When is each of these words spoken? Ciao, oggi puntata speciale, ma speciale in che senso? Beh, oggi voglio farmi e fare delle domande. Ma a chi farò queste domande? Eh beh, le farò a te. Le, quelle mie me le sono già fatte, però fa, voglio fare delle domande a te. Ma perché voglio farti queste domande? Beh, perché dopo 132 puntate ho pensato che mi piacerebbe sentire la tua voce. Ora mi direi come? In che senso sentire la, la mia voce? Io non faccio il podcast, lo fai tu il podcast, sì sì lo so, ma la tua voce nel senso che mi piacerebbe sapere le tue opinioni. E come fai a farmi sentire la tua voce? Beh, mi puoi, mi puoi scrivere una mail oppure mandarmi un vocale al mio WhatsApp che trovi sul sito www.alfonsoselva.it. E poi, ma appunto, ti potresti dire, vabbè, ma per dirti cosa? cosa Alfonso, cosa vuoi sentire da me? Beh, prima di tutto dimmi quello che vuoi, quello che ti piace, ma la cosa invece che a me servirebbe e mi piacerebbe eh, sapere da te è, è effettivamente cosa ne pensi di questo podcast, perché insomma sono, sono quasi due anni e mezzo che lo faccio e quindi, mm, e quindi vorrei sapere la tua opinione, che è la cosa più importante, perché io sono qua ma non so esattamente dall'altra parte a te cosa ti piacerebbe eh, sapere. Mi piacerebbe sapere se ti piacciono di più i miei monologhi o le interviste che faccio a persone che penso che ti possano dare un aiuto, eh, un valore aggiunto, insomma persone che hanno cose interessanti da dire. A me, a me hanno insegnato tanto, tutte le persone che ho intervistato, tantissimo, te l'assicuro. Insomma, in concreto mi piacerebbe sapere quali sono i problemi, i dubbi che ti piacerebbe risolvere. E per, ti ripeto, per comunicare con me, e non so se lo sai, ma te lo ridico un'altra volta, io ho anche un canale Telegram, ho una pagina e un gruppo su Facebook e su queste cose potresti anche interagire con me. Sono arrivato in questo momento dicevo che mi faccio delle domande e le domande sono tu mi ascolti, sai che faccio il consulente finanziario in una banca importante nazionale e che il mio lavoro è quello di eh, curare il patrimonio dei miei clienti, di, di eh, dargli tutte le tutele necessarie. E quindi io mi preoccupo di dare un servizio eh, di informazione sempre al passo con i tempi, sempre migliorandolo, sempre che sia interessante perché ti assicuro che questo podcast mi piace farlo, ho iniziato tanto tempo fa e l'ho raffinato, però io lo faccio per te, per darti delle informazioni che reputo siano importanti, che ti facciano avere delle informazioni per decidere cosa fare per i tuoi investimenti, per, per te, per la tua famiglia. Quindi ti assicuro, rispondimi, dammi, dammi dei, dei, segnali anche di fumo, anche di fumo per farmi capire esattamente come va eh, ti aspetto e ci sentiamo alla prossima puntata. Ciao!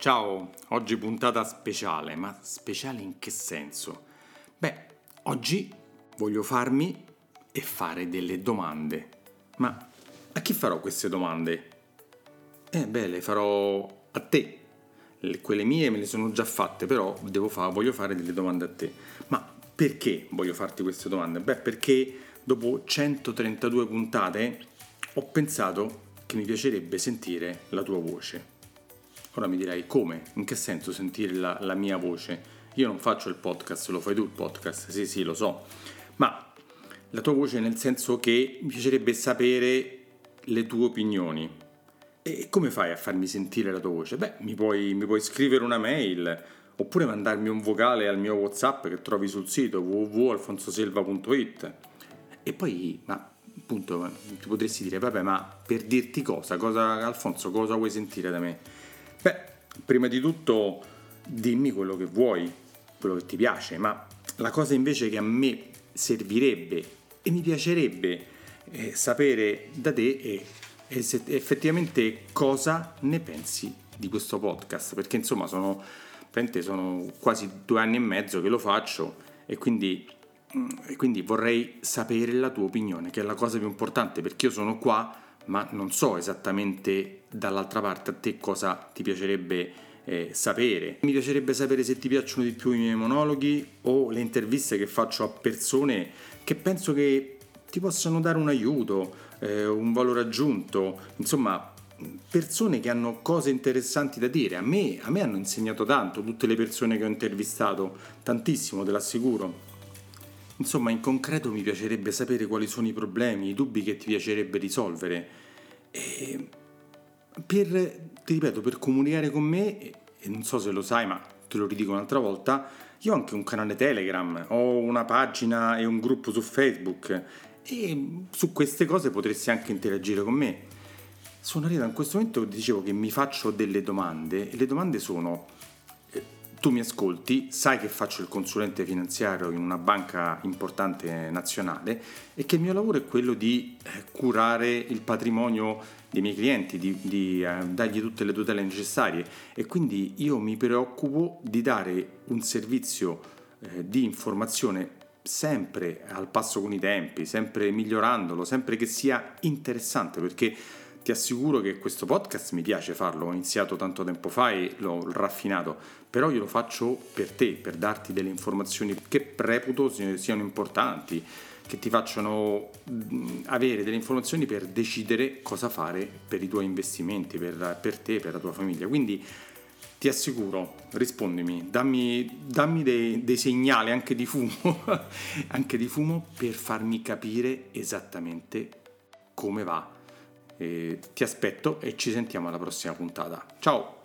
Ciao, 0.00 0.52
oggi 0.68 0.96
puntata 0.96 1.44
speciale, 1.44 2.14
ma 2.14 2.38
speciale 2.40 3.02
in 3.02 3.18
che 3.18 3.30
senso? 3.30 4.04
Beh, 4.56 4.74
oggi 5.24 5.70
voglio 6.16 6.42
farmi 6.42 7.04
e 7.52 7.60
fare 7.60 8.08
delle 8.08 8.40
domande. 8.40 9.08
Ma 9.58 9.90
a 10.32 10.40
chi 10.40 10.54
farò 10.54 10.80
queste 10.80 11.10
domande? 11.10 11.68
Eh 12.70 12.86
beh, 12.86 13.08
le 13.08 13.20
farò 13.20 13.86
a 14.12 14.20
te. 14.20 14.58
Le, 15.18 15.42
quelle 15.42 15.64
mie 15.64 15.90
me 15.90 15.98
le 15.98 16.06
sono 16.06 16.32
già 16.32 16.46
fatte, 16.46 16.86
però 16.86 17.14
fa, 17.50 17.68
voglio 17.68 17.92
fare 17.92 18.14
delle 18.14 18.32
domande 18.32 18.64
a 18.64 18.68
te. 18.68 18.90
Ma 19.26 19.54
perché 19.74 20.28
voglio 20.30 20.54
farti 20.54 20.82
queste 20.82 21.10
domande? 21.10 21.40
Beh, 21.40 21.56
perché 21.56 22.20
dopo 22.42 22.84
132 22.86 23.86
puntate 23.86 24.60
ho 25.12 25.26
pensato 25.26 26.04
che 26.24 26.36
mi 26.36 26.44
piacerebbe 26.46 26.96
sentire 26.96 27.64
la 27.68 27.82
tua 27.82 27.98
voce. 27.98 28.49
Ora 29.34 29.46
mi 29.46 29.56
direi 29.56 29.86
come? 29.86 30.22
In 30.34 30.44
che 30.44 30.56
senso 30.56 30.90
sentire 30.90 31.34
la, 31.34 31.56
la 31.60 31.74
mia 31.74 31.96
voce? 31.96 32.58
Io 32.74 32.88
non 32.88 32.98
faccio 32.98 33.28
il 33.28 33.36
podcast, 33.36 33.88
lo 33.90 34.00
fai 34.00 34.14
tu 34.14 34.22
il 34.22 34.30
podcast, 34.30 34.90
sì 34.90 35.06
sì 35.06 35.22
lo 35.22 35.34
so, 35.34 35.66
ma 36.16 36.52
la 37.10 37.20
tua 37.20 37.32
voce 37.32 37.60
nel 37.60 37.76
senso 37.76 38.18
che 38.18 38.58
mi 38.62 38.68
piacerebbe 38.68 39.12
sapere 39.12 39.98
le 40.44 40.66
tue 40.66 40.84
opinioni. 40.84 41.48
E 42.22 42.48
come 42.50 42.70
fai 42.70 42.90
a 42.90 42.96
farmi 42.96 43.26
sentire 43.26 43.70
la 43.72 43.78
tua 43.80 43.90
voce? 43.90 44.16
Beh, 44.16 44.34
mi 44.38 44.54
puoi, 44.54 44.94
mi 44.94 45.06
puoi 45.06 45.20
scrivere 45.20 45.62
una 45.64 45.78
mail 45.78 46.44
oppure 46.76 47.04
mandarmi 47.04 47.48
un 47.48 47.60
vocale 47.60 48.08
al 48.08 48.18
mio 48.18 48.34
WhatsApp 48.34 48.88
che 48.88 49.00
trovi 49.02 49.28
sul 49.28 49.48
sito 49.48 49.80
www.alfonsoselva.it. 49.80 51.72
E 52.42 52.52
poi, 52.52 53.00
ma 53.04 53.30
appunto, 53.58 54.10
ti 54.40 54.48
potresti 54.48 54.82
dire, 54.82 54.98
vabbè, 54.98 55.22
ma 55.22 55.56
per 55.66 55.84
dirti 55.84 56.22
cosa? 56.22 56.56
cosa 56.56 57.04
Alfonso, 57.06 57.50
cosa 57.50 57.74
vuoi 57.74 57.90
sentire 57.90 58.30
da 58.30 58.38
me? 58.38 58.58
Beh, 59.22 59.36
prima 59.84 60.08
di 60.08 60.20
tutto 60.20 60.82
dimmi 61.26 61.72
quello 61.72 61.96
che 61.96 62.06
vuoi, 62.06 62.50
quello 62.98 63.16
che 63.16 63.26
ti 63.26 63.36
piace, 63.36 63.76
ma 63.76 64.06
la 64.36 64.50
cosa 64.50 64.74
invece 64.74 65.10
che 65.10 65.18
a 65.18 65.22
me 65.22 65.68
servirebbe 65.92 66.84
e 67.22 67.30
mi 67.30 67.40
piacerebbe 67.40 68.26
eh, 68.70 68.94
sapere 68.94 69.68
da 69.74 69.92
te 69.92 70.42
è, 70.86 70.94
è 70.94 70.98
effettivamente 71.26 72.24
cosa 72.32 72.94
ne 73.00 73.20
pensi 73.20 73.72
di 73.96 74.08
questo 74.08 74.38
podcast, 74.38 74.94
perché 74.94 75.16
insomma 75.16 75.46
sono, 75.46 75.82
sono 76.60 77.12
quasi 77.18 77.50
due 77.66 77.80
anni 77.80 77.96
e 77.96 78.00
mezzo 78.00 78.40
che 78.40 78.48
lo 78.48 78.58
faccio 78.58 79.16
e 79.44 79.58
quindi, 79.58 80.08
mm, 80.56 80.68
e 80.86 80.96
quindi 80.96 81.20
vorrei 81.20 81.76
sapere 81.80 82.32
la 82.32 82.48
tua 82.48 82.64
opinione, 82.64 83.10
che 83.10 83.20
è 83.20 83.24
la 83.24 83.34
cosa 83.34 83.58
più 83.58 83.66
importante, 83.66 84.22
perché 84.22 84.46
io 84.46 84.52
sono 84.52 84.78
qua 84.78 85.14
ma 85.46 85.68
non 85.72 85.90
so 85.90 86.16
esattamente 86.16 87.22
dall'altra 87.30 87.80
parte 87.80 88.10
a 88.10 88.14
te 88.14 88.38
cosa 88.38 88.90
ti 88.92 89.02
piacerebbe 89.02 89.72
eh, 90.04 90.30
sapere. 90.32 90.98
Mi 91.02 91.12
piacerebbe 91.12 91.54
sapere 91.54 91.82
se 91.84 91.98
ti 91.98 92.08
piacciono 92.08 92.44
di 92.44 92.52
più 92.52 92.72
i 92.72 92.78
miei 92.78 92.94
monologhi 92.94 93.66
o 93.82 94.10
le 94.10 94.20
interviste 94.20 94.76
che 94.76 94.86
faccio 94.86 95.24
a 95.24 95.28
persone 95.28 96.10
che 96.44 96.54
penso 96.54 96.92
che 96.92 97.36
ti 97.70 97.80
possano 97.80 98.20
dare 98.20 98.38
un 98.38 98.48
aiuto, 98.48 99.14
eh, 99.38 99.66
un 99.66 99.92
valore 99.92 100.20
aggiunto, 100.20 100.98
insomma 101.16 101.72
persone 102.30 102.80
che 102.80 102.88
hanno 102.88 103.20
cose 103.22 103.50
interessanti 103.50 104.18
da 104.18 104.26
dire. 104.26 104.56
A 104.56 104.62
me, 104.62 104.98
a 105.02 105.10
me 105.10 105.20
hanno 105.20 105.36
insegnato 105.36 105.84
tanto, 105.84 106.22
tutte 106.22 106.46
le 106.46 106.54
persone 106.54 106.96
che 106.96 107.04
ho 107.04 107.08
intervistato, 107.08 107.96
tantissimo, 108.22 108.84
te 108.84 108.90
l'assicuro. 108.90 109.68
Insomma, 110.60 110.90
in 110.90 111.00
concreto 111.00 111.50
mi 111.50 111.62
piacerebbe 111.62 112.12
sapere 112.12 112.46
quali 112.46 112.66
sono 112.66 112.86
i 112.86 112.92
problemi, 112.92 113.48
i 113.48 113.54
dubbi 113.54 113.82
che 113.82 113.96
ti 113.96 114.06
piacerebbe 114.06 114.58
risolvere. 114.58 115.28
E 115.90 116.48
per, 117.46 117.66
ti 118.24 118.34
ripeto, 118.34 118.60
per 118.60 118.78
comunicare 118.78 119.30
con 119.30 119.42
me, 119.42 119.78
e 119.80 120.28
non 120.28 120.42
so 120.42 120.58
se 120.58 120.70
lo 120.70 120.82
sai, 120.82 121.06
ma 121.06 121.18
te 121.48 121.56
lo 121.56 121.66
ridico 121.66 121.92
un'altra 121.92 122.18
volta, 122.18 122.68
io 122.98 123.12
ho 123.12 123.14
anche 123.14 123.34
un 123.34 123.42
canale 123.42 123.74
Telegram, 123.74 124.44
ho 124.48 124.76
una 124.76 125.06
pagina 125.06 125.78
e 125.78 125.86
un 125.86 125.98
gruppo 125.98 126.30
su 126.30 126.42
Facebook 126.42 127.24
e 127.62 128.24
su 128.30 128.52
queste 128.52 128.84
cose 128.84 129.08
potresti 129.08 129.48
anche 129.48 129.72
interagire 129.72 130.22
con 130.22 130.34
me. 130.34 130.58
Sono 131.40 131.64
arrivato 131.64 131.88
in 131.88 131.94
questo 131.94 132.18
momento 132.18 132.44
dicevo 132.44 132.82
che 132.82 132.92
mi 132.92 133.10
faccio 133.10 133.50
delle 133.50 133.80
domande 133.80 134.50
e 134.50 134.56
le 134.56 134.66
domande 134.66 134.98
sono 134.98 135.46
tu 136.60 136.68
mi 136.70 136.80
ascolti, 136.80 137.48
sai 137.50 137.78
che 137.78 137.88
faccio 137.88 138.20
il 138.20 138.28
consulente 138.28 138.84
finanziario 138.84 139.50
in 139.50 139.56
una 139.56 139.78
banca 139.78 140.38
importante 140.42 141.30
nazionale 141.30 142.02
e 142.34 142.44
che 142.44 142.56
il 142.56 142.60
mio 142.60 142.74
lavoro 142.74 142.98
è 142.98 143.04
quello 143.06 143.32
di 143.32 143.78
eh, 143.82 144.04
curare 144.12 144.70
il 144.70 145.00
patrimonio 145.00 145.78
dei 146.10 146.20
miei 146.20 146.34
clienti, 146.34 146.78
di, 146.78 146.98
di 147.00 147.42
eh, 147.42 147.64
dargli 147.66 148.00
tutte 148.00 148.24
le 148.24 148.34
tutele 148.34 148.62
necessarie. 148.62 149.24
E 149.54 149.64
quindi 149.64 150.14
io 150.18 150.38
mi 150.38 150.58
preoccupo 150.58 151.40
di 151.42 151.62
dare 151.62 152.18
un 152.26 152.42
servizio 152.42 153.20
eh, 153.60 153.88
di 153.88 154.04
informazione 154.04 154.98
sempre 155.22 156.04
al 156.08 156.28
passo 156.28 156.60
con 156.60 156.72
i 156.72 156.78
tempi, 156.78 157.24
sempre 157.24 157.70
migliorandolo, 157.70 158.44
sempre 158.44 158.76
che 158.76 158.86
sia 158.86 159.34
interessante 159.40 160.20
perché 160.20 160.54
ti 161.02 161.10
assicuro 161.10 161.60
che 161.60 161.78
questo 161.78 162.06
podcast 162.06 162.52
mi 162.52 162.62
piace 162.62 162.94
farlo, 162.94 163.26
ho 163.26 163.32
iniziato 163.32 163.76
tanto 163.76 164.04
tempo 164.04 164.28
fa 164.28 164.50
e 164.50 164.74
l'ho 164.78 165.10
raffinato, 165.10 165.76
però 166.08 166.30
io 166.30 166.40
lo 166.40 166.46
faccio 166.46 166.98
per 167.14 167.30
te, 167.30 167.52
per 167.52 167.76
darti 167.76 168.12
delle 168.12 168.28
informazioni 168.28 168.94
che 169.08 169.34
reputo 169.36 169.88
siano 169.88 170.42
importanti, 170.42 171.24
che 171.66 171.78
ti 171.78 171.88
facciano 171.88 172.70
avere 173.46 173.84
delle 173.84 173.96
informazioni 173.96 174.44
per 174.44 174.66
decidere 174.66 175.40
cosa 175.40 175.68
fare 175.68 176.08
per 176.28 176.42
i 176.42 176.48
tuoi 176.48 176.64
investimenti, 176.64 177.38
per, 177.38 177.78
per 177.80 177.98
te, 177.98 178.18
per 178.18 178.32
la 178.32 178.38
tua 178.40 178.52
famiglia. 178.52 178.88
Quindi 178.88 179.24
ti 179.96 180.08
assicuro, 180.08 180.74
rispondimi, 180.92 181.68
dammi, 181.70 182.44
dammi 182.46 182.82
dei, 182.82 183.22
dei, 183.22 183.36
segnali 183.36 183.90
anche 183.90 184.14
di 184.14 184.26
fumo, 184.26 184.50
anche 185.48 185.76
di 185.76 185.86
fumo 185.86 186.26
per 186.36 186.54
farmi 186.54 187.02
capire 187.02 187.66
esattamente 187.72 188.70
come 189.34 189.62
va 189.62 189.98
eh, 190.60 190.98
ti 191.14 191.24
aspetto 191.24 191.80
e 191.80 191.96
ci 191.96 192.12
sentiamo 192.12 192.48
alla 192.48 192.58
prossima 192.58 192.92
puntata. 192.92 193.44
Ciao! 193.58 193.99